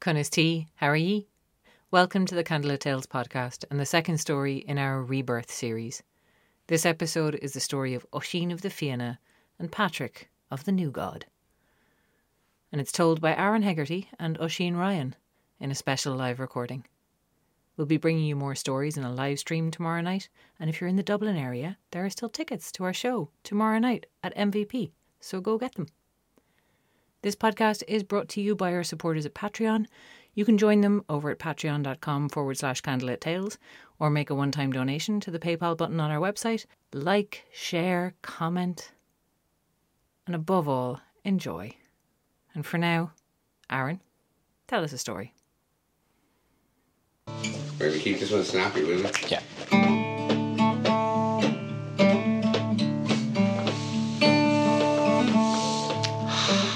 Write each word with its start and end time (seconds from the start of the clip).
Cunis 0.00 0.30
T, 0.30 0.66
how 0.76 0.86
are 0.86 0.96
ye? 0.96 1.28
Welcome 1.90 2.24
to 2.24 2.34
the 2.34 2.42
Candlelit 2.42 2.78
Tales 2.78 3.04
podcast 3.04 3.66
and 3.70 3.78
the 3.78 3.84
second 3.84 4.16
story 4.16 4.56
in 4.56 4.78
our 4.78 5.02
Rebirth 5.02 5.50
series. 5.50 6.02
This 6.68 6.86
episode 6.86 7.34
is 7.34 7.52
the 7.52 7.60
story 7.60 7.92
of 7.92 8.06
Oisin 8.14 8.50
of 8.50 8.62
the 8.62 8.70
Fianna 8.70 9.18
and 9.58 9.70
Patrick 9.70 10.30
of 10.50 10.64
the 10.64 10.72
New 10.72 10.90
God. 10.90 11.26
And 12.72 12.80
it's 12.80 12.92
told 12.92 13.20
by 13.20 13.36
Aaron 13.36 13.60
Hegarty 13.60 14.08
and 14.18 14.40
Oisin 14.40 14.74
Ryan 14.74 15.16
in 15.58 15.70
a 15.70 15.74
special 15.74 16.16
live 16.16 16.40
recording. 16.40 16.86
We'll 17.76 17.86
be 17.86 17.98
bringing 17.98 18.24
you 18.24 18.36
more 18.36 18.54
stories 18.54 18.96
in 18.96 19.04
a 19.04 19.12
live 19.12 19.38
stream 19.38 19.70
tomorrow 19.70 20.00
night, 20.00 20.30
and 20.58 20.70
if 20.70 20.80
you're 20.80 20.88
in 20.88 20.96
the 20.96 21.02
Dublin 21.02 21.36
area, 21.36 21.76
there 21.90 22.06
are 22.06 22.10
still 22.10 22.30
tickets 22.30 22.72
to 22.72 22.84
our 22.84 22.94
show 22.94 23.28
tomorrow 23.44 23.78
night 23.78 24.06
at 24.24 24.34
MVP, 24.34 24.92
so 25.20 25.42
go 25.42 25.58
get 25.58 25.74
them. 25.74 25.88
This 27.22 27.36
podcast 27.36 27.82
is 27.86 28.02
brought 28.02 28.30
to 28.30 28.40
you 28.40 28.56
by 28.56 28.72
our 28.72 28.82
supporters 28.82 29.26
at 29.26 29.34
Patreon. 29.34 29.84
You 30.32 30.46
can 30.46 30.56
join 30.56 30.80
them 30.80 31.04
over 31.06 31.30
at 31.30 31.38
patreon.com 31.38 32.30
forward 32.30 32.56
slash 32.56 32.80
candlelit 32.80 33.20
tales 33.20 33.58
or 33.98 34.08
make 34.08 34.30
a 34.30 34.34
one 34.34 34.50
time 34.50 34.72
donation 34.72 35.20
to 35.20 35.30
the 35.30 35.38
PayPal 35.38 35.76
button 35.76 36.00
on 36.00 36.10
our 36.10 36.18
website. 36.18 36.64
Like, 36.94 37.44
share, 37.52 38.14
comment, 38.22 38.92
and 40.26 40.34
above 40.34 40.66
all, 40.66 41.00
enjoy. 41.22 41.76
And 42.54 42.64
for 42.64 42.78
now, 42.78 43.12
Aaron, 43.70 44.00
tell 44.66 44.82
us 44.82 44.94
a 44.94 44.98
story. 44.98 45.34
Maybe 47.78 47.98
keep 47.98 48.18
this 48.18 48.30
one 48.30 48.44
snappy, 48.44 48.82
will 48.82 48.96
we? 48.96 49.10
Yeah. 49.28 49.42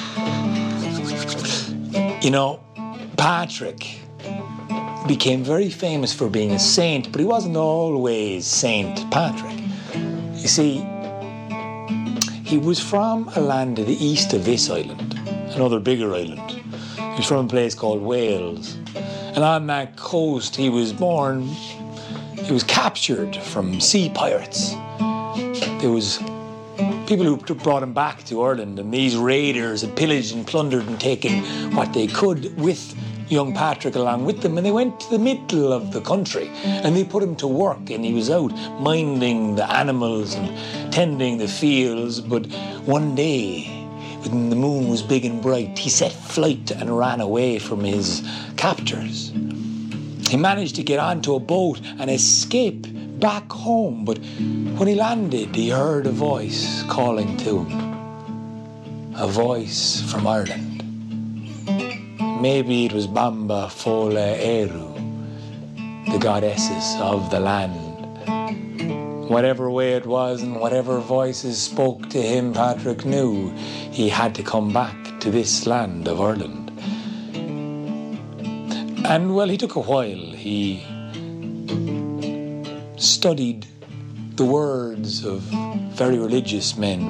You 2.25 2.31
know, 2.31 2.61
Patrick 3.19 3.99
became 5.07 5.45
very 5.45 5.69
famous 5.69 6.15
for 6.15 6.31
being 6.31 6.53
a 6.53 6.59
saint, 6.59 7.13
but 7.13 7.21
he 7.21 7.27
wasn't 7.27 7.59
always 7.59 8.47
Saint 8.47 9.11
Patrick. 9.11 9.61
You 10.33 10.49
see, 10.49 10.79
he 12.43 12.57
was 12.57 12.81
from 12.81 13.29
a 13.37 13.41
land 13.41 13.77
to 13.77 13.85
the 13.85 14.03
east 14.03 14.33
of 14.33 14.47
this 14.47 14.71
island, 14.71 15.21
another 15.55 15.79
bigger 15.79 16.15
island. 16.15 16.51
He 16.51 17.17
was 17.19 17.27
from 17.27 17.45
a 17.45 17.49
place 17.49 17.75
called 17.75 18.01
Wales. 18.01 18.79
And 19.35 19.45
on 19.45 19.67
that 19.67 19.97
coast, 19.97 20.57
he 20.57 20.71
was 20.71 20.95
born, 20.95 21.43
he 22.43 22.55
was 22.55 22.65
captured 22.65 23.37
from 23.37 23.83
sea 23.83 24.09
pirates. 24.09 24.71
There 25.83 25.91
was 25.91 26.21
people 27.07 27.27
who 27.27 27.37
brought 27.37 27.83
him 27.83 27.93
back 27.93 28.25
to 28.25 28.43
Ireland, 28.43 28.79
and 28.79 28.93
these 28.93 29.17
raiders 29.17 29.83
had 29.83 29.97
pillaged 29.97 30.35
and 30.35 30.47
plundered 30.47 30.87
and 30.87 30.99
taken 30.99 31.43
what 31.75 31.93
they 31.93 32.07
could 32.07 32.59
with 32.59 32.95
young 33.29 33.55
Patrick 33.55 33.95
along 33.95 34.25
with 34.25 34.43
them, 34.43 34.57
and 34.57 34.67
they 34.67 34.71
went 34.71 35.01
to 35.01 35.11
the 35.11 35.19
middle 35.19 35.73
of 35.73 35.93
the 35.93 36.01
country 36.01 36.49
and 36.65 36.95
they 36.97 37.05
put 37.05 37.23
him 37.23 37.37
to 37.37 37.47
work, 37.47 37.91
and 37.91 38.05
he 38.05 38.13
was 38.13 38.31
out 38.31 38.53
minding 38.81 39.57
the 39.57 39.71
animals 39.71 40.35
and 40.35 40.93
tending 40.93 41.39
the 41.39 41.49
fields. 41.49 42.21
But 42.21 42.47
one 42.85 43.15
day, 43.15 43.65
when 44.23 44.51
the 44.51 44.57
moon 44.57 44.89
was 44.89 45.03
big 45.03 45.25
and 45.25 45.43
bright, 45.43 45.79
he 45.79 45.91
set 45.91 46.13
flight 46.13 46.71
and 46.71 46.97
ran 46.97 47.21
away 47.21 47.59
from 47.59 47.81
his 47.85 48.23
captors. 48.57 49.33
He 50.29 50.37
managed 50.37 50.77
to 50.77 50.83
get 50.83 50.99
onto 50.99 51.35
a 51.35 51.41
boat 51.41 51.81
and 51.99 52.11
escape 52.11 52.87
back 53.19 53.51
home, 53.51 54.05
but 54.05 54.19
when 54.19 54.89
he 54.89 54.95
landed, 54.95 55.55
he 55.55 55.71
heard 55.71 56.07
a 56.07 56.11
voice 56.11 56.83
calling 56.85 57.37
to 57.39 57.65
him. 57.65 59.15
A 59.17 59.29
voice 59.29 60.03
from 60.11 60.27
Ireland. 60.27 60.83
Maybe 62.41 62.85
it 62.85 62.93
was 62.93 63.07
Banba 63.07 63.69
Fódla 63.69 64.39
Ériu, 64.39 66.13
the 66.13 66.19
goddesses 66.19 67.01
of 67.01 67.31
the 67.31 67.41
land. 67.41 67.81
Whatever 69.29 69.71
way 69.71 69.93
it 69.95 70.05
was 70.05 70.43
and 70.43 70.61
whatever 70.61 70.99
voices 71.01 71.61
spoke 71.61 72.11
to 72.11 72.21
him, 72.21 72.53
Patrick 72.53 73.05
knew 73.05 73.51
he 73.91 74.09
had 74.09 74.35
to 74.35 74.43
come 74.43 74.73
back 74.73 75.21
to 75.21 75.31
this 75.31 75.67
land 75.67 76.09
of 76.09 76.21
Ireland. 76.21 76.71
And 79.07 79.35
well, 79.35 79.49
he 79.49 79.57
took 79.57 79.77
a 79.77 79.81
while. 79.81 80.33
He 80.47 80.85
studied 83.25 83.65
the 84.37 84.45
words 84.45 85.25
of 85.25 85.41
very 85.97 86.19
religious 86.19 86.77
men. 86.77 87.01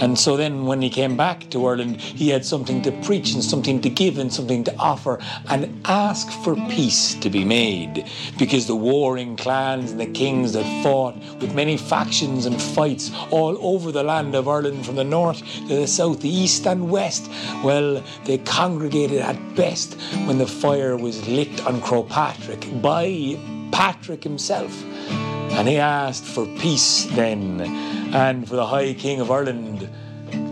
And 0.00 0.16
so 0.16 0.36
then, 0.36 0.66
when 0.66 0.80
he 0.80 0.88
came 0.88 1.16
back 1.16 1.50
to 1.50 1.66
Ireland, 1.66 2.00
he 2.00 2.28
had 2.28 2.44
something 2.44 2.80
to 2.82 2.92
preach 3.02 3.34
and 3.34 3.42
something 3.42 3.80
to 3.80 3.90
give 3.90 4.18
and 4.18 4.32
something 4.32 4.62
to 4.62 4.76
offer 4.76 5.18
and 5.48 5.80
ask 5.84 6.30
for 6.44 6.54
peace 6.70 7.14
to 7.14 7.28
be 7.28 7.44
made. 7.44 8.08
Because 8.38 8.68
the 8.68 8.76
warring 8.76 9.34
clans 9.34 9.90
and 9.90 9.98
the 9.98 10.06
kings 10.06 10.52
that 10.52 10.84
fought 10.84 11.16
with 11.40 11.56
many 11.56 11.76
factions 11.76 12.46
and 12.46 12.62
fights 12.62 13.10
all 13.32 13.58
over 13.60 13.90
the 13.90 14.04
land 14.04 14.36
of 14.36 14.46
Ireland 14.46 14.86
from 14.86 14.94
the 14.94 15.02
north 15.02 15.42
to 15.66 15.74
the 15.74 15.88
south, 15.88 16.20
the 16.20 16.28
east 16.28 16.68
and 16.68 16.88
west, 16.88 17.28
well, 17.64 18.00
they 18.26 18.38
congregated 18.38 19.18
at 19.18 19.56
best 19.56 19.94
when 20.26 20.38
the 20.38 20.46
fire 20.46 20.96
was 20.96 21.26
lit 21.26 21.66
on 21.66 21.80
Croagh 21.80 22.08
Patrick 22.08 22.64
by 22.80 23.36
Patrick 23.72 24.22
himself. 24.22 24.72
And 25.58 25.66
he 25.66 25.78
asked 25.78 26.24
for 26.24 26.46
peace 26.46 27.06
then, 27.16 27.60
and 28.14 28.48
for 28.48 28.54
the 28.54 28.64
High 28.64 28.94
King 28.94 29.20
of 29.20 29.32
Ireland 29.32 29.88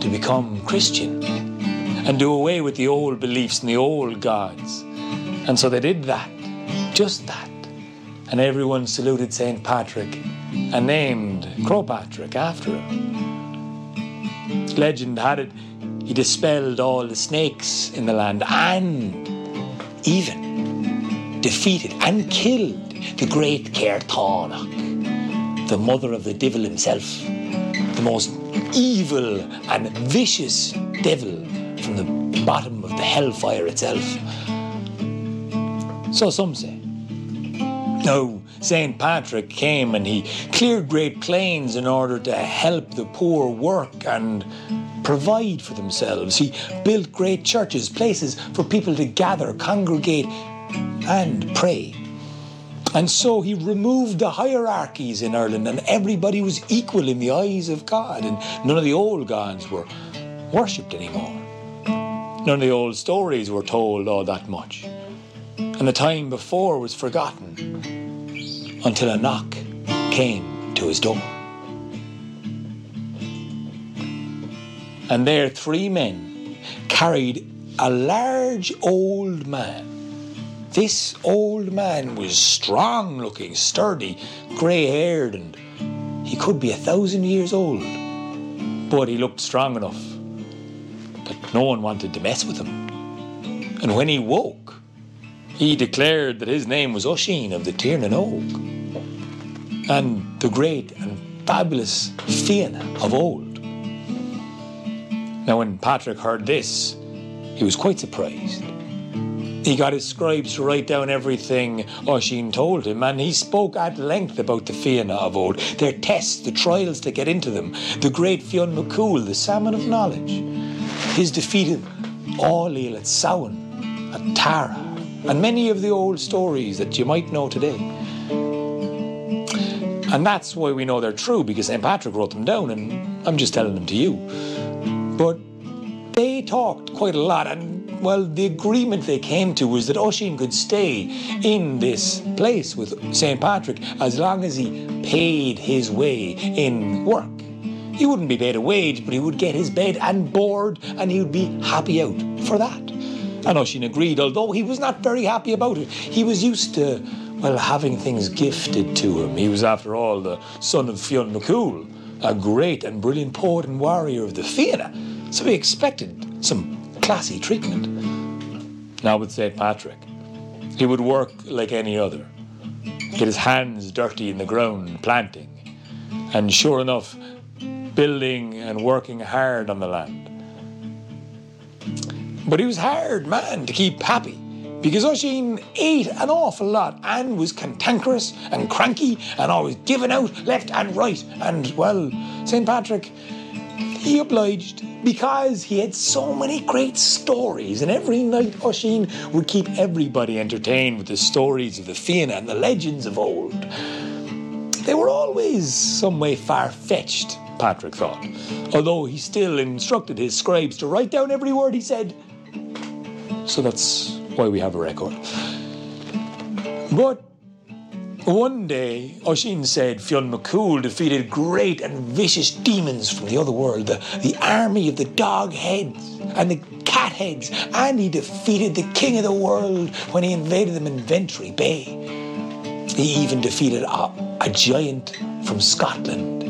to 0.01 0.09
become 0.09 0.61
Christian 0.67 1.23
and 1.23 2.19
do 2.19 2.33
away 2.33 2.61
with 2.61 2.75
the 2.75 2.89
old 2.89 3.21
beliefs 3.21 3.61
and 3.61 3.69
the 3.69 3.77
old 3.77 4.21
gods. 4.21 4.81
And 5.47 5.57
so 5.57 5.69
they 5.69 5.79
did 5.79 6.03
that, 6.05 6.29
just 6.93 7.25
that. 7.29 7.49
And 8.33 8.41
everyone 8.41 8.89
saluted 8.89 9.33
St. 9.33 9.63
Patrick 9.63 10.19
and 10.53 10.89
named 10.89 11.47
Croagh 11.65 11.87
Patrick 11.87 12.35
after 12.35 12.71
him. 12.71 13.95
Legend 14.75 15.21
had 15.21 15.39
it 15.39 15.53
he 16.05 16.15
dispelled 16.15 16.81
all 16.81 17.07
the 17.07 17.15
snakes 17.15 17.93
in 17.95 18.07
the 18.07 18.13
land 18.13 18.43
and 18.49 19.29
even 20.05 21.41
defeated 21.41 21.93
and 22.01 22.29
killed 22.29 22.91
the 23.19 23.27
great 23.27 23.73
Caorthannach 23.73 24.86
the 25.69 25.79
mother 25.79 26.13
of 26.13 26.25
the 26.25 26.35
devil 26.35 26.63
himself, 26.63 27.03
the 27.97 28.03
most 28.03 28.31
evil 28.73 29.41
and 29.71 29.89
vicious 29.99 30.73
devil 31.03 31.45
from 31.83 31.97
the 31.97 32.45
bottom 32.45 32.85
of 32.85 32.91
the 32.91 33.03
hellfire 33.03 33.67
itself. 33.67 34.03
So 36.15 36.31
some 36.31 36.55
say. 36.55 36.81
No, 38.05 38.43
St. 38.61 38.99
Patrick 38.99 39.51
came 39.51 39.97
and 39.97 40.07
he 40.07 40.23
cleared 40.53 40.89
great 40.89 41.21
plains 41.21 41.75
in 41.75 41.87
order 41.87 42.19
to 42.21 42.35
help 42.35 42.95
the 42.95 43.05
poor 43.07 43.51
work 43.51 44.07
and 44.07 44.45
provide 45.03 45.61
for 45.61 45.75
themselves. 45.75 46.37
He 46.37 46.55
built 46.85 47.11
great 47.11 47.45
churches, 47.45 47.89
places 47.89 48.37
for 48.55 48.63
people 48.63 48.95
to 48.95 49.07
gather, 49.07 49.53
congregate, 49.55 50.27
and 51.07 51.53
pray. 51.57 51.95
And 52.97 53.11
so 53.11 53.43
he 53.43 53.53
removed 53.53 54.21
the 54.21 54.31
hierarchies 54.31 55.21
in 55.21 55.35
Ireland, 55.35 55.69
and 55.69 55.81
everybody 55.81 56.41
was 56.41 56.63
equal 56.71 57.11
in 57.11 57.19
the 57.19 57.31
eyes 57.31 57.69
of 57.69 57.85
God, 57.85 58.25
and 58.25 58.39
none 58.65 58.79
of 58.79 58.85
the 58.85 58.95
old 58.95 59.29
gods 59.29 59.71
were 59.71 59.85
worshipped 60.51 60.95
anymore. 60.95 61.31
None 61.87 62.55
of 62.55 62.61
the 62.61 62.71
old 62.71 62.97
stories 62.97 63.51
were 63.51 63.63
told 63.63 64.09
all 64.09 64.25
that 64.25 64.49
much. 64.49 64.87
And 65.59 65.87
the 65.87 65.93
time 65.93 66.31
before 66.31 66.79
was 66.79 66.95
forgotten 66.95 68.81
until 68.83 69.11
a 69.11 69.19
knock 69.19 69.55
came 70.11 70.73
to 70.77 70.89
his 70.89 70.99
door. 70.99 71.21
And 75.11 75.27
there 75.27 75.51
three 75.51 75.91
men 75.91 76.57
carried 76.89 77.47
a 77.79 77.91
large 77.91 78.73
old 78.81 79.47
man 79.47 79.96
this 80.77 81.15
old 81.25 81.73
man 81.73 82.17
was 82.17 82.37
strong 82.37 83.17
looking, 83.17 83.55
sturdy, 83.55 84.19
grey 84.59 84.85
haired, 84.85 85.35
and 85.35 85.57
he 86.27 86.37
could 86.37 86.61
be 86.61 86.71
a 86.71 86.77
thousand 86.77 87.25
years 87.25 87.55
old. 87.55 87.81
But 88.91 89.09
he 89.09 89.17
looked 89.17 89.41
strong 89.41 89.75
enough 89.75 89.99
that 91.25 91.55
no 91.55 91.63
one 91.63 91.81
wanted 91.81 92.13
to 92.13 92.21
mess 92.21 92.45
with 92.45 92.59
him. 92.59 92.69
And 93.83 93.97
when 93.97 94.07
he 94.07 94.19
woke, 94.19 94.75
he 95.49 95.77
declared 95.77 96.41
that 96.41 96.49
his 96.49 96.67
name 96.67 96.93
was 96.93 97.07
Oisin 97.07 97.55
of 97.55 97.65
the 97.65 97.73
Tiernan 97.73 98.13
Og, 98.13 99.89
and 99.89 100.41
the 100.41 100.51
great 100.51 100.93
and 100.99 101.19
fabulous 101.47 102.11
Fianna 102.27 102.85
of 103.03 103.15
old. 103.15 103.63
Now, 105.47 105.57
when 105.57 105.79
Patrick 105.79 106.19
heard 106.19 106.45
this, 106.45 106.97
he 107.55 107.65
was 107.65 107.77
quite 107.77 107.99
surprised. 107.99 108.63
He 109.67 109.75
got 109.75 109.95
his 109.95 110.09
scribes 110.09 110.55
to 110.55 110.63
write 110.63 110.87
down 110.87 111.11
everything 111.11 111.87
Oisin 112.07 112.53
told 112.53 112.87
him, 112.87 113.03
and 113.03 113.19
he 113.19 113.33
spoke 113.33 113.75
at 113.75 113.99
length 113.99 114.39
about 114.39 114.67
the 114.67 114.73
Fianna 114.73 115.17
of 115.17 115.37
old, 115.37 115.59
their 115.79 115.91
tests, 115.91 116.39
the 116.39 116.53
trials 116.53 117.01
to 117.01 117.11
get 117.11 117.27
into 117.27 117.51
them, 117.51 117.75
the 118.01 118.09
great 118.09 118.45
Fionn 118.45 118.77
McCool, 118.77 119.27
the 119.27 119.35
salmon 119.35 119.75
of 119.75 119.85
knowledge, 119.89 120.31
his 121.17 121.33
defeat 121.33 121.73
of 121.73 121.81
Aillén 122.39 122.97
at 122.97 123.09
Samhain, 123.09 124.15
at 124.15 124.37
Tara, 124.37 124.77
and 125.29 125.43
many 125.43 125.69
of 125.69 125.83
the 125.83 125.91
old 125.91 126.21
stories 126.21 126.79
that 126.79 126.97
you 126.97 127.05
might 127.05 127.33
know 127.33 127.49
today. 127.49 127.77
And 130.13 130.25
that's 130.25 130.55
why 130.55 130.71
we 130.71 130.85
know 130.85 131.01
they're 131.01 131.13
true, 131.13 131.43
because 131.43 131.67
St. 131.67 131.83
Patrick 131.83 132.15
wrote 132.15 132.31
them 132.31 132.45
down, 132.45 132.71
and 132.71 133.27
I'm 133.27 133.37
just 133.37 133.53
telling 133.53 133.75
them 133.75 133.87
to 133.87 133.97
you. 133.97 134.13
But 135.19 135.41
they 136.13 136.43
talked 136.43 136.95
quite 136.95 137.17
a 137.17 137.21
lot, 137.21 137.49
and 137.49 137.76
well, 138.01 138.25
the 138.25 138.47
agreement 138.47 139.07
they 139.07 139.19
came 139.19 139.55
to 139.57 139.67
was 139.67 139.87
that 139.87 139.97
Oisin 139.97 140.37
could 140.37 140.55
stay 140.55 141.11
in 141.43 141.79
this 141.79 142.21
place 142.37 142.77
with 142.77 143.15
St. 143.15 143.41
Patrick 143.41 143.79
as 144.01 144.19
long 144.19 144.45
as 144.45 144.57
he 144.57 144.87
paid 145.03 145.59
his 145.59 145.91
way 145.91 146.31
in 146.33 147.05
work. 147.05 147.29
He 147.93 148.07
wouldn't 148.07 148.29
be 148.29 148.37
paid 148.37 148.57
a 148.57 148.61
wage, 148.61 149.05
but 149.05 149.15
he 149.15 149.21
would 149.21 149.39
get 149.39 149.55
his 149.55 149.71
bed 149.71 149.97
and 149.97 150.33
board, 150.33 150.79
and 150.99 151.11
he 151.11 151.19
would 151.21 151.33
be 151.33 151.47
happy 151.63 152.03
out 152.03 152.19
for 152.47 152.59
that. 152.59 152.91
And 153.47 153.57
Oisin 153.57 153.85
agreed, 153.85 154.21
although 154.21 154.53
he 154.53 154.63
was 154.63 154.79
not 154.79 155.03
very 155.03 155.25
happy 155.25 155.53
about 155.53 155.79
it. 155.79 155.89
He 155.89 156.25
was 156.25 156.43
used 156.45 156.75
to 156.75 157.03
well, 157.39 157.59
having 157.59 157.97
things 157.99 158.29
gifted 158.29 158.97
to 158.97 159.23
him. 159.23 159.37
He 159.37 159.49
was, 159.49 159.63
after 159.63 159.95
all, 159.95 160.21
the 160.21 160.39
son 160.61 160.89
of 160.89 161.01
Fionn 161.01 161.33
McCool, 161.33 161.87
a 162.23 162.35
great 162.35 162.83
and 162.83 163.01
brilliant 163.01 163.35
poet 163.35 163.67
and 163.67 163.79
warrior 163.79 164.25
of 164.25 164.35
the 164.35 164.43
Fianna, 164.43 164.93
so 165.31 165.45
he 165.45 165.55
expected 165.55 166.45
some 166.45 166.76
classy 167.07 167.39
treatment. 167.39 167.87
Now 169.05 169.17
with 169.17 169.31
St. 169.31 169.57
Patrick, 169.57 169.97
he 170.77 170.87
would 170.87 171.01
work 171.01 171.31
like 171.45 171.71
any 171.71 171.97
other, 171.97 172.27
get 173.13 173.29
his 173.29 173.37
hands 173.37 173.93
dirty 173.93 174.29
in 174.29 174.39
the 174.39 174.45
ground 174.45 175.01
planting, 175.05 175.49
and 176.35 176.53
sure 176.53 176.81
enough, 176.81 177.17
building 177.95 178.55
and 178.55 178.83
working 178.83 179.21
hard 179.21 179.71
on 179.71 179.79
the 179.79 179.87
land. 179.87 180.29
But 182.49 182.59
he 182.59 182.67
was 182.67 182.77
hard 182.77 183.29
man 183.29 183.67
to 183.67 183.73
keep 183.73 184.03
happy 184.03 184.37
because 184.83 185.05
Oisin 185.05 185.61
ate 185.77 186.09
an 186.09 186.29
awful 186.29 186.67
lot 186.67 186.99
and 187.05 187.39
was 187.39 187.53
cantankerous 187.53 188.35
and 188.51 188.69
cranky 188.69 189.17
and 189.39 189.53
always 189.53 189.77
giving 189.85 190.11
out 190.11 190.37
left 190.45 190.73
and 190.73 190.97
right. 190.97 191.25
And, 191.41 191.71
well, 191.77 192.11
St. 192.45 192.67
Patrick, 192.67 193.13
he 194.07 194.21
obliged 194.21 194.85
because 195.05 195.65
he 195.65 195.81
had 195.81 195.95
so 195.95 196.33
many 196.33 196.61
great 196.61 196.97
stories, 196.97 197.83
and 197.83 197.91
every 197.91 198.23
night 198.23 198.65
Oisin 198.65 199.11
would 199.33 199.49
keep 199.49 199.69
everybody 199.71 200.39
entertained 200.39 200.99
with 200.99 201.09
the 201.09 201.17
stories 201.17 201.81
of 201.81 201.87
the 201.87 201.95
Fianna 201.95 202.35
and 202.35 202.49
the 202.49 202.55
legends 202.55 203.05
of 203.07 203.19
old. 203.19 203.53
They 204.85 204.95
were 204.95 205.09
always 205.09 205.75
some 205.75 206.21
way 206.21 206.37
far 206.37 206.71
fetched, 206.71 207.37
Patrick 207.59 207.97
thought, 207.97 208.25
although 208.73 209.07
he 209.07 209.19
still 209.19 209.59
instructed 209.59 210.19
his 210.19 210.37
scribes 210.37 210.77
to 210.79 210.87
write 210.87 211.11
down 211.11 211.33
every 211.33 211.53
word 211.53 211.75
he 211.75 211.81
said. 211.81 212.15
So 213.47 213.61
that's 213.61 214.19
why 214.37 214.47
we 214.47 214.61
have 214.61 214.77
a 214.77 214.79
record. 214.79 215.15
But 216.93 217.23
one 218.27 218.67
day, 218.67 219.15
Oisin 219.25 219.65
said 219.65 220.03
Fionn 220.03 220.33
McCool 220.33 220.83
defeated 220.83 221.31
great 221.31 221.81
and 221.81 222.01
vicious 222.01 222.51
demons 222.51 223.09
from 223.09 223.27
the 223.27 223.39
other 223.39 223.53
world, 223.53 223.87
the, 223.87 224.03
the 224.21 224.37
army 224.41 224.89
of 224.89 224.97
the 224.97 225.05
dog 225.05 225.53
heads 225.53 226.19
and 226.35 226.51
the 226.51 226.61
cat 226.85 227.13
heads, 227.13 227.51
and 227.73 228.01
he 228.01 228.09
defeated 228.09 228.75
the 228.75 228.91
king 228.95 229.17
of 229.17 229.23
the 229.23 229.33
world 229.33 229.95
when 230.11 230.25
he 230.25 230.33
invaded 230.33 230.75
them 230.75 230.89
in 230.89 230.99
Ventry 230.99 231.53
Bay. 231.53 231.85
He 232.89 233.23
even 233.23 233.41
defeated 233.41 233.85
a, 233.85 234.39
a 234.41 234.51
giant 234.51 235.17
from 235.45 235.61
Scotland 235.61 236.43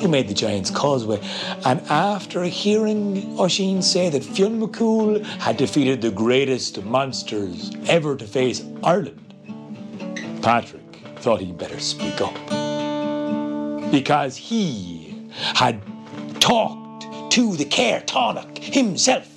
who 0.00 0.06
made 0.06 0.28
the 0.28 0.34
Giant's 0.34 0.70
Causeway. 0.70 1.20
And 1.64 1.80
after 1.88 2.44
hearing 2.44 3.36
Oisin 3.40 3.82
say 3.82 4.10
that 4.10 4.22
Fionn 4.22 4.60
McCool 4.60 5.24
had 5.40 5.56
defeated 5.56 6.02
the 6.02 6.10
greatest 6.12 6.84
monsters 6.84 7.72
ever 7.88 8.14
to 8.16 8.26
face 8.26 8.62
Ireland, 8.84 9.22
Patrick 10.42 10.85
thought 11.18 11.40
he'd 11.40 11.58
better 11.58 11.80
speak 11.80 12.20
up. 12.20 12.34
Because 13.90 14.36
he 14.36 15.14
had 15.54 15.80
talked 16.40 17.32
to 17.32 17.56
the 17.56 17.64
Care 17.64 18.00
himself 18.58 19.35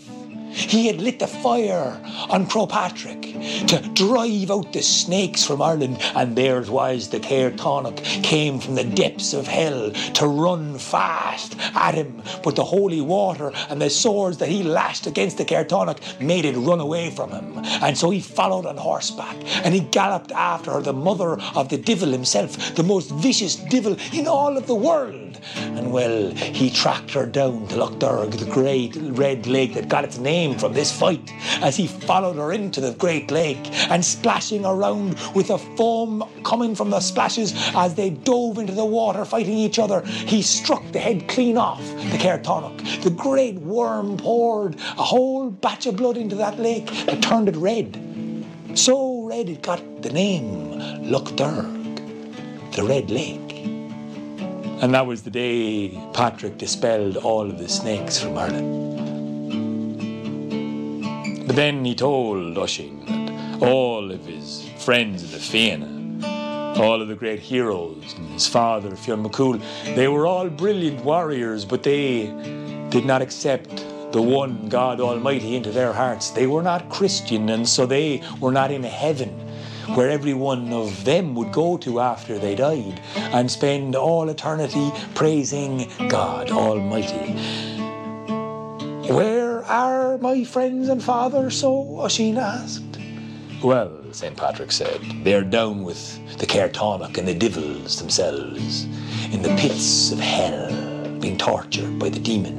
he 0.60 0.88
had 0.88 1.02
lit 1.02 1.20
the 1.20 1.28
fire 1.28 2.00
on 2.30 2.46
Patrick 2.68 3.22
to 3.68 3.80
drive 3.94 4.52
out 4.52 4.74
the 4.74 4.82
snakes 4.82 5.46
from 5.46 5.62
Ireland, 5.62 5.98
and 6.16 6.36
there 6.36 6.60
it 6.60 6.70
was 6.70 7.10
the 7.10 7.20
Caorthannach 7.20 7.98
came 8.24 8.60
from 8.60 8.76
the 8.76 8.84
depths 8.84 9.34
of 9.34 9.48
hell 9.48 9.92
to 9.92 10.28
run 10.28 10.78
fast 10.78 11.56
at 11.76 11.96
him. 11.96 12.22
But 12.44 12.56
the 12.56 12.64
holy 12.64 13.02
water 13.02 13.52
and 13.70 13.82
the 13.82 13.90
swords 13.90 14.38
that 14.40 14.50
he 14.50 14.64
lashed 14.64 15.08
against 15.08 15.38
the 15.38 15.46
Caorthannach 15.46 16.00
made 16.20 16.46
it 16.46 16.56
run 16.56 16.80
away 16.80 17.10
from 17.12 17.32
him. 17.32 17.60
And 17.82 17.98
so 17.98 18.10
he 18.10 18.20
followed 18.20 18.66
on 18.66 18.78
horseback 18.78 19.38
and 19.64 19.74
he 19.74 19.82
galloped 19.82 20.32
after 20.32 20.72
her, 20.72 20.82
the 20.82 20.94
mother 20.94 21.40
of 21.56 21.70
the 21.70 21.78
devil 21.78 22.10
himself, 22.10 22.76
the 22.76 22.84
most 22.84 23.12
vicious 23.12 23.56
devil 23.56 23.96
in 24.14 24.28
all 24.28 24.58
of 24.58 24.68
the 24.68 24.76
world. 24.76 25.40
And 25.56 25.92
well, 25.92 26.32
he 26.32 26.70
tracked 26.70 27.12
her 27.12 27.26
down 27.26 27.68
to 27.68 27.78
Lough 27.78 27.98
Derg, 27.98 28.32
the 28.32 28.50
great 28.50 28.96
red 28.96 29.48
lake 29.48 29.74
that 29.74 29.88
got 29.88 30.04
its 30.04 30.18
name 30.18 30.49
from 30.58 30.74
this 30.74 30.92
fight 30.92 31.32
as 31.62 31.76
he 31.76 31.88
followed 31.88 32.38
her 32.38 32.52
into 32.52 32.82
the 32.82 32.94
great 32.94 33.32
lake 33.32 33.70
and 33.90 34.04
splashing 34.04 34.66
around 34.66 35.18
with 35.36 35.48
the 35.48 35.58
foam 35.58 36.24
coming 36.44 36.76
from 36.76 36.90
the 36.90 37.00
splashes 37.00 37.54
as 37.76 37.96
they 37.96 38.10
dove 38.10 38.58
into 38.58 38.74
the 38.74 38.86
water 38.86 39.26
fighting 39.26 39.58
each 39.58 39.80
other. 39.80 40.02
He 40.06 40.42
struck 40.42 40.84
the 40.92 41.00
head 41.00 41.28
clean 41.28 41.58
off 41.58 41.82
the 42.12 42.18
Caorthannach. 42.18 43.04
The 43.04 43.10
great 43.10 43.56
worm 43.56 44.18
poured 44.18 44.76
a 44.76 45.04
whole 45.04 45.50
batch 45.50 45.86
of 45.86 45.98
blood 45.98 46.18
into 46.18 46.36
that 46.36 46.60
lake 46.60 46.88
that 47.06 47.22
turned 47.22 47.50
it 47.50 47.56
red. 47.56 48.00
So 48.76 49.24
red 49.24 49.50
it 49.50 49.62
got 49.62 50.02
the 50.02 50.12
name 50.12 50.80
Lough 51.10 51.24
Derg, 51.36 52.72
the 52.74 52.84
Red 52.84 53.10
Lake. 53.10 53.40
And 54.82 54.94
that 54.94 55.06
was 55.06 55.24
the 55.24 55.30
day 55.30 55.90
Patrick 56.14 56.58
dispelled 56.58 57.18
all 57.18 57.50
of 57.50 57.58
the 57.58 57.68
snakes 57.68 58.20
from 58.20 58.38
Ireland. 58.38 59.09
But 61.50 61.56
then 61.56 61.84
he 61.84 61.96
told 61.96 62.56
Oisin 62.60 63.06
that 63.08 63.64
all 63.64 64.12
of 64.12 64.24
his 64.24 64.70
friends 64.78 65.24
in 65.24 65.32
the 65.32 65.40
Fianna, 65.40 66.78
all 66.80 67.02
of 67.02 67.08
the 67.08 67.16
great 67.16 67.40
heroes, 67.40 68.14
and 68.16 68.28
his 68.30 68.46
father, 68.46 68.96
Fionn 68.96 69.24
McCool, 69.24 69.60
they 69.96 70.08
were 70.08 70.28
all 70.28 70.48
brilliant 70.48 71.04
warriors, 71.04 71.66
but 71.66 71.82
they 71.82 72.28
did 72.92 73.04
not 73.04 73.24
accept 73.24 73.84
the 74.12 74.22
one 74.22 74.70
God 74.70 75.02
Almighty 75.02 75.56
into 75.56 75.72
their 75.72 75.92
hearts. 75.92 76.30
They 76.30 76.46
were 76.46 76.62
not 76.62 76.88
Christian, 76.88 77.50
and 77.50 77.68
so 77.68 77.88
they 77.88 78.22
were 78.40 78.52
not 78.52 78.70
in 78.70 78.84
heaven, 78.84 79.30
where 79.96 80.12
every 80.12 80.36
one 80.36 80.72
of 80.72 81.04
them 81.04 81.34
would 81.34 81.52
go 81.52 81.78
to 81.78 82.00
after 82.00 82.38
they 82.38 82.54
died 82.54 83.02
and 83.16 83.50
spend 83.50 83.96
all 83.96 84.30
eternity 84.30 84.92
praising 85.16 85.90
God 86.10 86.52
Almighty. 86.52 87.34
Where 89.12 89.39
are 89.70 90.18
my 90.18 90.44
friends 90.44 90.90
and 90.90 91.02
father 91.02 91.52
so? 91.52 92.00
Oisin 92.00 92.38
asked. 92.38 92.98
Well, 93.64 94.02
St. 94.12 94.36
Patrick 94.36 94.72
said, 94.72 95.00
they're 95.24 95.44
down 95.44 95.84
with 95.84 96.18
the 96.40 96.48
Caorthannach 96.48 97.18
and 97.18 97.28
the 97.28 97.36
devils 97.36 98.00
themselves, 98.00 98.86
in 99.32 99.44
the 99.44 99.56
pits 99.60 100.12
of 100.12 100.20
hell, 100.20 100.72
being 101.20 101.38
tortured 101.38 102.00
by 102.00 102.10
the 102.10 102.20
demon. 102.20 102.58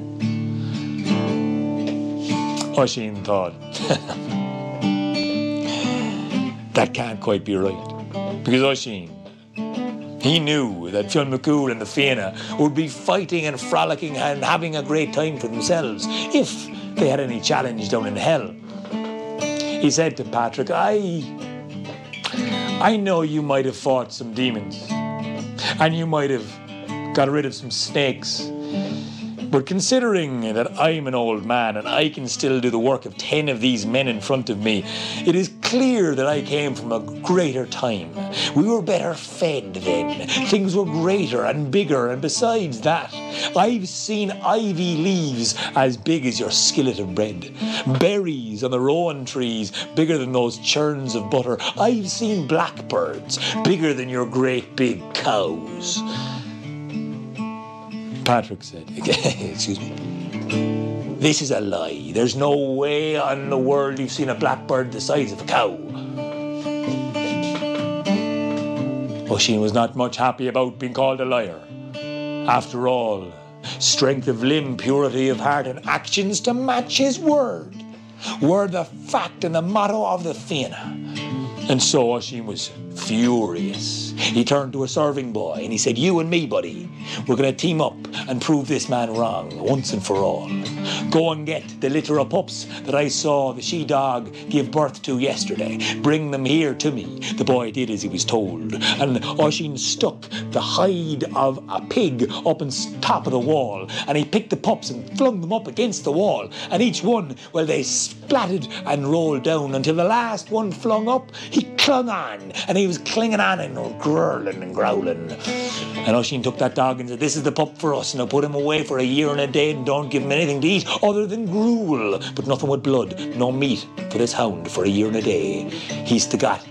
Oisin 2.79 3.25
thought, 3.25 3.55
that 6.75 6.95
can't 6.95 7.21
quite 7.21 7.45
be 7.45 7.57
right. 7.57 8.45
Because 8.45 8.63
Oisin, 8.63 9.11
he 10.21 10.39
knew 10.39 10.91
that 10.91 11.11
Fionn 11.11 11.33
McCool 11.33 11.73
and 11.73 11.81
the 11.81 11.87
Fianna 11.87 12.37
would 12.59 12.75
be 12.75 12.87
fighting 12.89 13.47
and 13.47 13.61
frolicking 13.61 14.17
and 14.17 14.45
having 14.45 14.77
a 14.77 14.83
great 14.83 15.13
time 15.13 15.39
for 15.39 15.49
themselves 15.49 16.05
if 16.09 16.69
they 17.01 17.09
had 17.09 17.19
any 17.19 17.41
challenge 17.41 17.89
down 17.89 18.07
in 18.07 18.15
hell. 18.15 18.55
He 19.81 19.91
said 19.91 20.19
to 20.19 20.25
Patrick, 20.25 20.71
I, 20.71 21.23
I 22.83 22.99
know 22.99 23.23
you 23.23 23.41
might 23.41 23.65
have 23.65 23.77
fought 23.77 24.13
some 24.13 24.35
demons 24.35 24.87
and 24.91 25.97
you 25.97 26.07
might 26.07 26.29
have 26.29 26.47
got 27.15 27.31
rid 27.31 27.47
of 27.47 27.55
some 27.55 27.71
snakes 27.71 28.43
but 29.51 29.67
considering 29.67 30.41
that 30.55 30.79
I'm 30.79 31.07
an 31.07 31.15
old 31.15 31.45
man 31.45 31.77
and 31.77 31.89
I 31.89 32.09
can 32.09 32.29
still 32.29 32.61
do 32.61 32.71
the 32.71 32.79
work 32.79 33.05
of 33.05 33.17
10 33.17 33.49
of 33.49 33.61
these 33.61 33.85
men 33.85 34.07
in 34.07 34.21
front 34.21 34.49
of 34.49 34.59
me, 34.59 34.85
it 35.27 35.35
is 35.35 35.51
clear 35.63 36.15
that 36.15 36.27
I 36.27 36.43
came 36.43 36.75
from 36.75 36.93
a 36.93 37.01
greater 37.23 37.67
time. 37.67 38.13
We 38.55 38.65
were 38.65 38.83
better 38.83 39.15
fed 39.15 39.75
then. 39.75 40.29
Things 40.49 40.77
were 40.77 40.85
greater 40.85 41.45
and 41.45 41.71
bigger, 41.71 42.11
and 42.11 42.23
besides 42.23 42.81
that, 42.83 43.13
I've 43.57 43.89
seen 43.89 44.31
ivy 44.31 44.97
leaves 44.97 45.55
as 45.75 45.97
big 45.97 46.27
as 46.27 46.39
your 46.39 46.51
skillet 46.51 46.99
of 46.99 47.15
bread, 47.15 47.53
berries 47.99 48.63
on 48.63 48.71
the 48.71 48.81
rowan 48.81 49.25
trees 49.25 49.73
bigger 49.95 50.19
than 50.19 50.33
those 50.33 50.59
churns 50.59 51.15
of 51.15 51.31
butter. 51.31 51.57
I've 51.79 52.11
seen 52.11 52.47
blackbirds 52.47 53.39
bigger 53.63 53.95
than 53.95 54.09
your 54.09 54.27
great 54.27 54.77
big 54.77 55.03
cows. 55.15 56.01
Patrick 58.31 58.63
said, 58.63 58.85
excuse 58.97 59.81
me. 59.81 59.91
This 61.19 61.43
is 61.43 61.51
a 61.51 61.61
lie. 61.61 62.13
There's 62.15 62.37
no 62.37 62.57
way 62.57 63.17
on 63.17 63.51
the 63.51 63.59
world 63.59 63.99
you've 63.99 64.13
seen 64.13 64.29
a 64.29 64.37
blackbird 64.37 64.93
the 64.93 65.01
size 65.01 65.33
of 65.33 65.41
a 65.41 65.45
cow. 65.47 65.71
Oisin 69.29 69.61
was 69.61 69.73
not 69.73 69.97
much 69.97 70.17
happy 70.17 70.47
about 70.47 70.79
being 70.79 70.95
called 70.95 71.21
a 71.21 71.25
liar. 71.25 71.61
After 72.47 72.87
all, 72.87 73.33
strength 73.81 74.29
of 74.29 74.45
limb, 74.45 74.77
purity 74.77 75.29
of 75.29 75.41
heart, 75.41 75.67
and 75.67 75.85
actions 75.89 76.39
to 76.43 76.55
match 76.55 76.99
his 76.99 77.19
word 77.19 77.75
were 78.41 78.69
the 78.69 78.85
fact 78.85 79.43
and 79.43 79.57
the 79.57 79.63
motto 79.63 80.07
of 80.07 80.23
the 80.23 80.35
Fianna. 80.35 80.97
And 81.69 81.83
so 81.83 82.13
Oisin 82.13 82.47
was 82.47 82.71
furious. 82.95 84.10
He 84.21 84.45
turned 84.45 84.75
to 84.75 84.85
a 84.85 84.89
serving 84.89 85.33
boy 85.33 85.61
and 85.63 85.73
he 85.73 85.79
said, 85.79 85.97
You 85.97 86.21
and 86.21 86.29
me, 86.29 86.47
buddy, 86.47 86.89
we're 87.27 87.37
going 87.37 87.51
to 87.51 87.57
team 87.57 87.81
up 87.81 87.97
and 88.29 88.41
prove 88.41 88.69
this 88.69 88.89
man 88.89 89.15
wrong 89.15 89.59
once 89.59 89.93
and 89.93 90.05
for 90.05 90.17
all. 90.17 90.49
Go 91.11 91.33
and 91.33 91.47
get 91.47 91.81
the 91.81 91.89
litter 91.89 92.21
of 92.21 92.29
pups 92.29 92.67
that 92.83 92.95
I 92.95 93.09
saw 93.09 93.53
the 93.53 93.63
she 93.63 93.85
dog 93.85 94.33
give 94.49 94.71
birth 94.71 95.03
to 95.03 95.19
yesterday. 95.19 95.79
Bring 96.03 96.31
them 96.31 96.45
here 96.45 96.75
to 96.75 96.93
me. 96.93 97.21
The 97.37 97.45
boy 97.45 97.73
did 97.73 97.91
as 97.91 98.03
he 98.03 98.09
was 98.09 98.25
told. 98.25 98.75
And 98.75 99.25
Oisin 99.41 99.79
stuck 99.79 100.29
the 100.51 100.61
hide 100.61 101.25
of 101.35 101.65
a 101.69 101.81
pig 101.81 102.31
up 102.31 102.63
on 102.63 102.71
top 103.01 103.27
of 103.27 103.33
the 103.33 103.39
wall 103.39 103.89
and 104.07 104.19
he 104.19 104.25
picked 104.25 104.51
the 104.51 104.57
pups 104.57 104.91
and 104.91 105.17
flung 105.17 105.41
them 105.41 105.53
up 105.53 105.67
against 105.67 106.05
the 106.05 106.13
wall. 106.13 106.51
And 106.71 106.83
each 106.83 107.03
one, 107.03 107.37
well, 107.53 107.67
they 107.67 107.83
splattered 107.83 108.69
and 108.87 109.07
rolled 109.11 109.45
down 109.45 109.75
until 109.75 109.97
the 109.97 110.05
last 110.05 110.51
one 110.51 110.73
flung 110.73 111.09
up. 111.09 111.35
He 111.37 111.70
clung 111.81 112.09
on 112.09 112.53
and 112.69 112.77
he 112.77 112.87
was 112.87 112.99
clinging 112.99 113.41
on 113.41 113.59
and 113.59 113.75
growling 114.01 114.63
and 114.63 114.75
growling. 114.75 115.33
And 116.07 116.17
Oisin 116.17 116.43
took 116.43 116.59
that 116.59 116.75
dog 116.75 117.01
and 117.01 117.09
said, 117.09 117.21
This 117.21 117.37
is 117.37 117.43
the 117.43 117.53
pup 117.53 117.79
for 117.79 117.95
us. 117.95 118.15
Now 118.15 118.27
put 118.27 118.45
him 118.45 118.55
away 118.55 118.85
for 118.85 118.99
a 118.99 119.03
year 119.03 119.31
and 119.31 119.41
a 119.41 119.47
day 119.47 119.73
and 119.73 119.87
don't 119.87 120.11
give 120.11 120.23
him 120.23 120.33
anything 120.33 120.61
to 120.61 120.69
eat 120.69 120.87
other 121.03 121.27
than 121.27 121.47
gruel, 121.47 122.21
but 122.35 122.47
nothing 122.47 122.69
with 122.69 122.83
blood, 122.83 123.19
no 123.37 123.51
meat 123.51 123.87
for 124.11 124.19
this 124.19 124.33
hound 124.33 124.71
for 124.71 124.85
a 124.85 124.89
year 124.89 125.09
and 125.09 125.17
a 125.17 125.23
day. 125.23 125.71
He's 126.05 126.29
the 126.29 126.37
got 126.37 126.65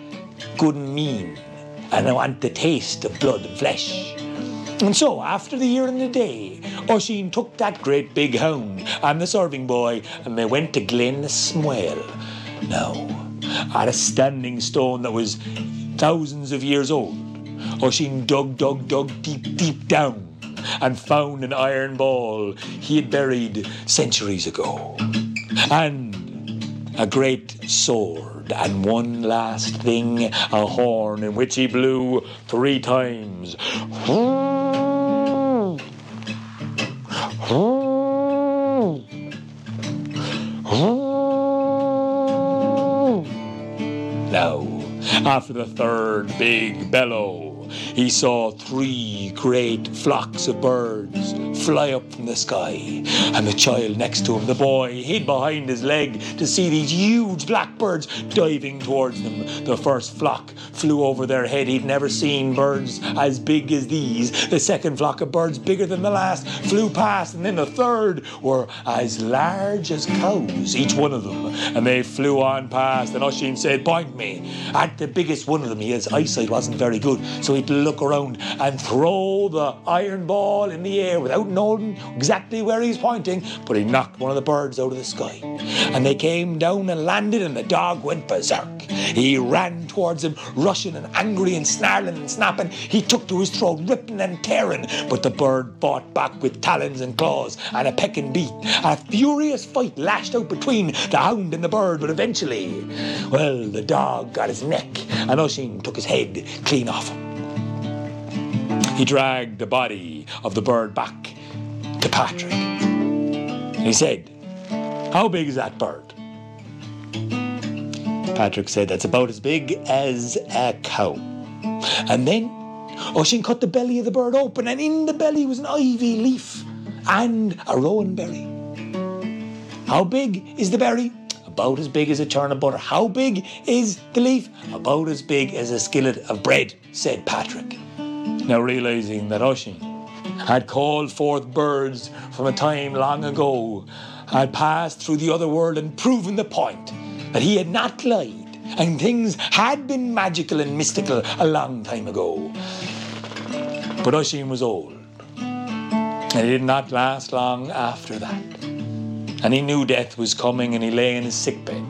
good 0.58 0.76
and 0.76 0.94
mean, 0.94 1.40
and 1.92 2.08
I 2.08 2.12
want 2.12 2.42
the 2.42 2.50
taste 2.50 3.04
of 3.06 3.20
blood 3.20 3.46
and 3.46 3.58
flesh. 3.58 4.14
And 4.82 4.96
so, 4.96 5.22
after 5.22 5.58
the 5.58 5.66
year 5.66 5.88
and 5.88 6.02
a 6.02 6.08
day, 6.08 6.62
Oisin 6.90 7.32
took 7.32 7.58
that 7.58 7.82
great 7.82 8.14
big 8.14 8.38
hound 8.38 8.88
and 9.04 9.20
the 9.20 9.28
serving 9.28 9.68
boy, 9.68 10.04
and 10.24 10.38
they 10.38 10.46
went 10.46 10.74
to 10.74 10.86
Glenasmole. 10.86 12.00
Now, 12.70 13.29
at 13.50 13.88
a 13.88 13.94
standing 13.94 14.60
stone 14.60 15.02
that 15.04 15.12
was 15.12 15.36
thousands 15.98 16.52
of 16.52 16.64
years 16.64 16.92
old, 16.92 17.18
Oisin 17.84 18.26
dug, 18.26 18.58
dug, 18.58 18.88
dug 18.88 19.12
deep, 19.22 19.56
deep 19.56 19.88
down 19.88 20.26
and 20.82 20.98
found 21.00 21.44
an 21.44 21.54
iron 21.54 21.96
ball 21.98 22.54
he 22.54 22.96
had 22.96 23.10
buried 23.10 23.68
centuries 23.86 24.48
ago. 24.48 24.96
And 25.72 26.16
a 26.98 27.08
great 27.08 27.70
sword, 27.70 28.52
and 28.52 28.84
one 28.84 29.22
last 29.24 29.76
thing, 29.78 30.26
a 30.26 30.66
horn 30.66 31.24
in 31.24 31.36
which 31.36 31.56
he 31.56 31.68
blew 31.68 32.26
three 32.48 32.80
times. 32.80 33.56
After 45.26 45.54
the 45.54 45.66
third 45.66 46.28
big 46.38 46.92
bellow, 46.92 47.68
he 47.70 48.10
saw 48.10 48.52
three 48.52 49.32
great 49.36 49.88
flocks 49.90 50.48
of 50.48 50.62
birds 50.62 51.34
fly 51.60 51.92
up 51.92 52.12
from 52.14 52.26
the 52.26 52.36
sky. 52.36 53.04
And 53.36 53.46
the 53.46 53.54
child 53.54 53.98
next 53.98 54.26
to 54.26 54.38
him, 54.38 54.46
the 54.48 54.56
boy, 54.56 55.02
hid 55.04 55.26
behind 55.26 55.70
his 55.70 55.84
leg 55.84 56.20
to 56.38 56.48
see 56.48 56.70
these 56.70 56.92
huge 56.92 57.48
blackbirds 57.48 58.08
diving 58.24 58.80
towards 58.80 59.22
them. 59.22 59.66
The 59.66 59.78
first 59.78 60.18
flock 60.18 60.52
flew 60.74 61.04
over 61.04 61.26
their 61.26 61.48
head. 61.48 61.68
He'd 61.68 61.86
never 61.86 62.10
seen 62.10 62.56
birds 62.56 63.00
as 63.04 63.40
big 63.40 63.72
as 63.72 63.88
these. 63.88 64.50
The 64.50 64.60
second 64.60 64.98
flock 64.98 65.22
of 65.22 65.32
birds, 65.32 65.60
bigger 65.60 65.86
than 65.86 66.02
the 66.02 66.10
last, 66.10 66.48
flew 66.48 66.90
past. 66.90 67.36
And 67.36 67.46
then 67.46 67.56
the 67.56 67.66
third 67.66 68.26
were 68.42 68.68
as 68.86 69.22
large 69.22 69.92
as 69.92 70.06
cows, 70.06 70.76
each 70.76 70.94
one 70.94 71.14
of 71.14 71.24
them. 71.24 71.48
And 71.76 71.86
they 71.86 72.04
flew 72.04 72.42
on 72.42 72.70
past. 72.70 73.14
And 73.14 73.24
Oisin 73.24 73.58
said, 73.58 73.84
Point 73.84 74.16
me 74.16 74.52
at 74.74 74.98
the 74.98 75.08
biggest 75.08 75.48
one 75.48 75.64
of 75.64 75.70
them. 75.70 75.80
His 75.80 76.08
eyesight 76.08 76.50
wasn't 76.50 76.78
very 76.78 77.00
good, 77.00 77.20
so 77.44 77.54
he'd 77.54 77.70
look 77.70 78.02
around 78.02 78.38
and 78.42 78.80
throw 78.80 79.50
the 79.50 79.76
iron 79.88 80.26
ball 80.26 80.70
in 80.70 80.84
the 80.84 81.02
air 81.02 81.20
without 81.20 81.49
knowing 81.50 81.98
exactly 82.16 82.62
where 82.62 82.82
he's 82.82 82.98
pointing, 82.98 83.44
but 83.66 83.76
he 83.76 83.84
knocked 83.84 84.20
one 84.20 84.32
of 84.32 84.36
the 84.36 84.42
birds 84.42 84.80
out 84.80 84.92
of 84.92 84.98
the 84.98 85.04
sky. 85.04 85.40
And 85.94 86.06
they 86.06 86.16
came 86.16 86.58
down 86.60 86.90
and 86.90 87.06
landed, 87.06 87.42
and 87.42 87.58
the 87.58 87.64
dog 87.64 88.04
went 88.04 88.28
berserk. 88.28 88.82
He 88.82 89.38
ran 89.38 89.88
towards 89.88 90.24
him, 90.24 90.36
rushing 90.56 90.96
and 90.96 91.08
angry 91.16 91.56
and 91.56 91.68
snarling 91.68 92.16
and 92.18 92.30
snapping. 92.30 92.70
He 92.70 93.02
took 93.02 93.28
to 93.28 93.40
his 93.40 93.50
throat, 93.50 93.80
ripping 93.84 94.22
and 94.22 94.44
tearing, 94.44 94.86
but 95.10 95.24
the 95.24 95.30
bird 95.30 95.74
fought 95.82 96.14
back 96.14 96.42
with 96.42 96.62
talons 96.62 97.02
and 97.02 97.18
claws 97.18 97.58
and 97.74 97.88
a 97.88 97.92
peck 97.92 98.18
and 98.18 98.34
beat. 98.34 98.52
A 98.84 98.98
furious 98.98 99.66
fight 99.66 99.98
lashed 99.98 100.36
out 100.36 100.50
between 100.50 100.88
the 101.10 101.18
hound 101.18 101.54
and 101.54 101.64
the 101.64 101.70
bird, 101.70 102.02
but 102.02 102.10
eventually, 102.10 102.84
well, 103.30 103.66
the 103.68 103.82
dog 103.82 104.34
got 104.34 104.50
his 104.50 104.64
neck, 104.64 104.88
and 105.12 105.40
Oisin 105.40 105.82
took 105.82 105.96
his 105.96 106.06
head 106.06 106.46
clean 106.66 106.90
off 106.90 107.10
him. 107.10 107.30
He 108.96 109.06
dragged 109.06 109.60
the 109.60 109.66
body 109.66 110.26
of 110.44 110.56
the 110.56 110.62
bird 110.62 110.94
back 110.94 111.34
to 112.02 112.10
Patrick. 112.10 112.52
He 113.76 113.94
said, 113.94 114.30
How 115.14 115.28
big 115.28 115.48
is 115.48 115.56
that 115.56 115.78
bird? 115.78 116.14
Patrick 118.36 118.70
said, 118.70 118.88
That's 118.88 119.06
about 119.06 119.30
as 119.30 119.40
big 119.40 119.74
as 119.88 120.38
a 120.50 120.78
cow. 120.84 121.14
And 122.10 122.28
then 122.28 122.50
Oisin 123.16 123.44
cut 123.44 123.62
the 123.62 123.68
belly 123.68 124.00
of 124.00 124.06
the 124.06 124.12
bird 124.12 124.36
open, 124.36 124.68
and 124.68 124.80
in 124.80 125.06
the 125.06 125.14
belly 125.14 125.46
was 125.46 125.60
an 125.60 125.66
ivy 125.66 126.18
leaf 126.18 126.64
and 127.08 127.60
a 127.68 127.78
rowan 127.78 128.16
berry. 128.16 128.48
How 129.88 130.04
big 130.04 130.60
is 130.60 130.72
the 130.72 130.78
berry? 130.78 131.12
About 131.48 131.80
as 131.80 131.88
big 131.88 132.10
as 132.10 132.20
a 132.20 132.26
churn 132.26 132.52
of 132.52 132.60
butter. 132.60 132.78
How 132.78 133.08
big 133.08 133.46
is 133.66 134.00
the 134.14 134.22
leaf? 134.22 134.48
About 134.74 135.08
as 135.08 135.22
big 135.22 135.54
as 135.56 135.72
a 135.72 135.80
skillet 135.80 136.18
of 136.30 136.44
bread, 136.44 136.76
said 136.92 137.26
Patrick. 137.26 137.78
Now 137.98 138.60
realizing 138.60 139.30
that 139.30 139.42
Oisin 139.42 139.89
had 140.46 140.68
called 140.68 141.12
forth 141.12 141.46
birds 141.48 142.10
from 142.32 142.48
a 142.48 142.52
time 142.52 142.94
long 142.94 143.24
ago, 143.24 143.86
had 144.28 144.54
passed 144.54 145.02
through 145.02 145.18
the 145.18 145.34
other 145.34 145.48
world 145.48 145.78
and 145.78 145.98
proven 145.98 146.36
the 146.36 146.44
point 146.44 146.94
that 147.34 147.42
he 147.42 147.58
had 147.58 147.68
not 147.68 148.04
lied, 148.06 148.60
and 148.78 149.00
things 149.00 149.36
had 149.36 149.88
been 149.88 150.14
magical 150.14 150.60
and 150.60 150.78
mystical 150.78 151.22
a 151.40 151.48
long 151.48 151.84
time 151.84 152.08
ago. 152.08 152.52
But 154.04 154.16
Oisin 154.16 154.50
was 154.50 154.62
old, 154.62 154.98
and 155.38 156.34
it 156.36 156.52
did 156.52 156.64
not 156.64 156.92
last 156.92 157.34
long 157.34 157.70
after 157.72 158.18
that. 158.20 158.44
And 159.42 159.54
he 159.54 159.62
knew 159.62 159.86
death 159.86 160.18
was 160.18 160.34
coming, 160.34 160.76
and 160.76 160.84
he 160.84 160.92
lay 160.92 161.16
in 161.16 161.24
his 161.24 161.36
sickbed 161.36 161.84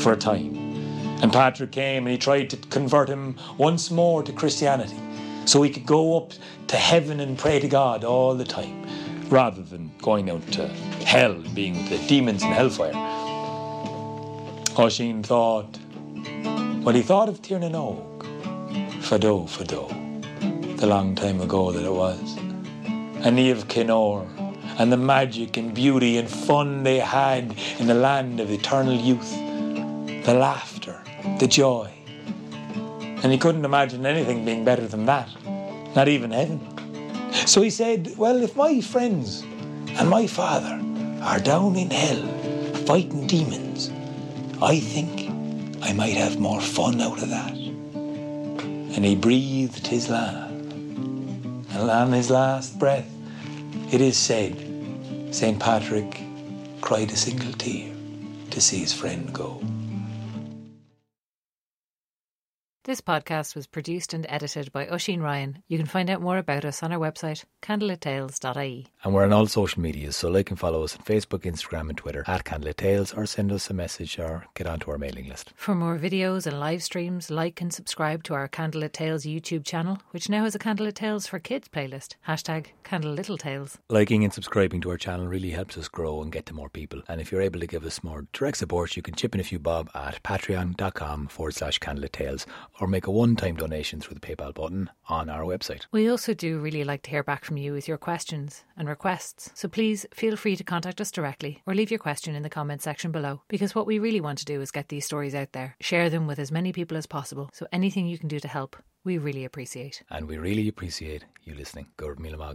for 0.00 0.12
a 0.12 0.16
time. 0.16 0.56
And 1.20 1.32
Patrick 1.32 1.72
came 1.72 2.06
and 2.06 2.12
he 2.12 2.18
tried 2.18 2.48
to 2.50 2.56
convert 2.56 3.08
him 3.08 3.36
once 3.56 3.90
more 3.90 4.22
to 4.22 4.32
Christianity 4.32 4.96
so 5.48 5.62
he 5.62 5.70
could 5.70 5.86
go 5.86 6.18
up 6.18 6.32
to 6.66 6.76
heaven 6.76 7.20
and 7.20 7.38
pray 7.38 7.58
to 7.58 7.68
God 7.68 8.04
all 8.04 8.34
the 8.34 8.44
time, 8.44 8.86
rather 9.30 9.62
than 9.62 9.90
going 10.02 10.28
out 10.28 10.46
to 10.52 10.68
hell 11.06 11.32
and 11.32 11.54
being 11.54 11.74
with 11.74 11.88
the 11.88 12.06
demons 12.06 12.42
in 12.42 12.52
hellfire. 12.52 12.92
Oisin 14.78 15.22
thought, 15.22 15.78
well, 16.84 16.94
he 16.94 17.00
thought 17.00 17.30
of 17.30 17.40
Tír 17.40 17.60
na 17.60 17.68
nÓg, 17.70 18.22
Fado, 19.00 19.48
Fado, 19.48 19.88
the 20.76 20.86
long 20.86 21.14
time 21.14 21.40
ago 21.40 21.72
that 21.72 21.82
it 21.84 21.92
was, 21.92 22.36
and 22.36 23.38
Niamh 23.38 23.66
Chinn 23.72 23.86
Óir, 23.86 24.28
and 24.78 24.92
the 24.92 24.98
magic 24.98 25.56
and 25.56 25.74
beauty 25.74 26.18
and 26.18 26.28
fun 26.28 26.82
they 26.82 26.98
had 26.98 27.56
in 27.78 27.86
the 27.86 27.94
land 27.94 28.38
of 28.38 28.50
eternal 28.50 28.94
youth, 28.94 29.32
the 30.26 30.34
laughter, 30.34 31.02
the 31.38 31.46
joy. 31.46 31.90
And 33.22 33.32
he 33.32 33.38
couldn't 33.38 33.64
imagine 33.64 34.06
anything 34.06 34.44
being 34.44 34.64
better 34.64 34.86
than 34.86 35.06
that, 35.06 35.28
not 35.96 36.08
even 36.08 36.30
heaven. 36.30 36.60
So 37.46 37.62
he 37.62 37.70
said, 37.70 38.16
Well, 38.16 38.42
if 38.42 38.56
my 38.56 38.80
friends 38.80 39.42
and 39.42 40.08
my 40.08 40.26
father 40.26 40.80
are 41.22 41.40
down 41.40 41.76
in 41.76 41.90
hell 41.90 42.26
fighting 42.86 43.26
demons, 43.26 43.90
I 44.62 44.80
think 44.80 45.30
I 45.82 45.92
might 45.92 46.16
have 46.16 46.38
more 46.38 46.60
fun 46.60 47.00
out 47.00 47.22
of 47.22 47.30
that. 47.30 47.52
And 47.52 49.04
he 49.04 49.14
breathed 49.14 49.86
his 49.86 50.08
last. 50.08 50.52
And 50.52 51.90
on 51.90 52.12
his 52.12 52.30
last 52.30 52.78
breath, 52.78 53.08
it 53.92 54.00
is 54.00 54.16
said, 54.16 54.56
St. 55.30 55.58
Patrick 55.60 56.20
cried 56.80 57.10
a 57.10 57.16
single 57.16 57.52
tear 57.52 57.92
to 58.50 58.60
see 58.60 58.78
his 58.78 58.92
friend 58.92 59.32
go. 59.32 59.60
This 62.88 63.02
podcast 63.02 63.54
was 63.54 63.66
produced 63.66 64.14
and 64.14 64.24
edited 64.30 64.72
by 64.72 64.88
Oisin 64.88 65.20
Ryan. 65.20 65.62
You 65.68 65.76
can 65.76 65.86
find 65.86 66.08
out 66.08 66.22
more 66.22 66.38
about 66.38 66.64
us 66.64 66.82
on 66.82 66.90
our 66.90 66.98
website, 66.98 67.44
candlelittales.ie. 67.60 68.86
And 69.04 69.12
we're 69.12 69.24
on 69.24 69.32
all 69.34 69.46
social 69.46 69.82
medias, 69.82 70.16
so 70.16 70.30
like 70.30 70.48
and 70.48 70.58
follow 70.58 70.82
us 70.84 70.96
on 70.96 71.02
Facebook, 71.02 71.40
Instagram, 71.40 71.90
and 71.90 71.98
Twitter 71.98 72.24
at 72.26 72.46
Candlelit 72.46 72.76
Tales, 72.78 73.12
or 73.12 73.26
send 73.26 73.52
us 73.52 73.68
a 73.68 73.74
message 73.74 74.18
or 74.18 74.46
get 74.54 74.66
onto 74.66 74.90
our 74.90 74.96
mailing 74.96 75.28
list. 75.28 75.52
For 75.54 75.74
more 75.74 75.98
videos 75.98 76.46
and 76.46 76.58
live 76.58 76.82
streams, 76.82 77.30
like 77.30 77.60
and 77.60 77.74
subscribe 77.74 78.24
to 78.24 78.32
our 78.32 78.48
Candlelit 78.48 78.92
Tales 78.92 79.26
YouTube 79.26 79.66
channel, 79.66 79.98
which 80.12 80.30
now 80.30 80.44
has 80.44 80.54
a 80.54 80.58
Candlelit 80.58 80.94
Tales 80.94 81.26
for 81.26 81.38
Kids 81.38 81.68
playlist. 81.68 82.14
Hashtag 82.26 82.68
Candle 82.84 83.12
Little 83.12 83.36
Tales. 83.36 83.76
Liking 83.90 84.24
and 84.24 84.32
subscribing 84.32 84.80
to 84.80 84.90
our 84.92 84.96
channel 84.96 85.26
really 85.26 85.50
helps 85.50 85.76
us 85.76 85.88
grow 85.88 86.22
and 86.22 86.32
get 86.32 86.46
to 86.46 86.54
more 86.54 86.70
people. 86.70 87.02
And 87.06 87.20
if 87.20 87.30
you're 87.30 87.42
able 87.42 87.60
to 87.60 87.66
give 87.66 87.84
us 87.84 88.02
more 88.02 88.24
direct 88.32 88.56
support, 88.56 88.96
you 88.96 89.02
can 89.02 89.14
chip 89.14 89.34
in 89.34 89.42
a 89.42 89.44
few 89.44 89.58
bob 89.58 89.90
at 89.94 90.22
patreon.com 90.22 91.26
forward 91.26 91.54
slash 91.54 91.80
Candlelit 91.80 92.12
Tales 92.12 92.46
or 92.80 92.86
make 92.86 93.06
a 93.06 93.10
one 93.10 93.36
time 93.36 93.56
donation 93.56 94.00
through 94.00 94.14
the 94.14 94.20
PayPal 94.20 94.54
button 94.54 94.90
on 95.08 95.28
our 95.28 95.42
website. 95.42 95.86
We 95.92 96.08
also 96.08 96.34
do 96.34 96.58
really 96.58 96.84
like 96.84 97.02
to 97.02 97.10
hear 97.10 97.22
back 97.22 97.44
from 97.44 97.56
you 97.56 97.72
with 97.72 97.88
your 97.88 97.98
questions 97.98 98.64
and 98.76 98.88
requests, 98.88 99.50
so 99.54 99.68
please 99.68 100.06
feel 100.14 100.36
free 100.36 100.56
to 100.56 100.64
contact 100.64 101.00
us 101.00 101.10
directly 101.10 101.62
or 101.66 101.74
leave 101.74 101.90
your 101.90 101.98
question 101.98 102.34
in 102.34 102.42
the 102.42 102.50
comment 102.50 102.82
section 102.82 103.12
below 103.12 103.42
because 103.48 103.74
what 103.74 103.86
we 103.86 103.98
really 103.98 104.20
want 104.20 104.38
to 104.38 104.44
do 104.44 104.60
is 104.60 104.70
get 104.70 104.88
these 104.88 105.04
stories 105.04 105.34
out 105.34 105.52
there, 105.52 105.76
share 105.80 106.10
them 106.10 106.26
with 106.26 106.38
as 106.38 106.52
many 106.52 106.72
people 106.72 106.96
as 106.96 107.06
possible, 107.06 107.50
so 107.52 107.66
anything 107.72 108.06
you 108.06 108.18
can 108.18 108.28
do 108.28 108.40
to 108.40 108.48
help, 108.48 108.76
we 109.04 109.18
really 109.18 109.44
appreciate. 109.44 110.02
And 110.10 110.28
we 110.28 110.38
really 110.38 110.68
appreciate 110.68 111.24
you 111.44 111.54
listening. 111.54 111.86
Gurb 111.96 112.18
Mila. 112.18 112.54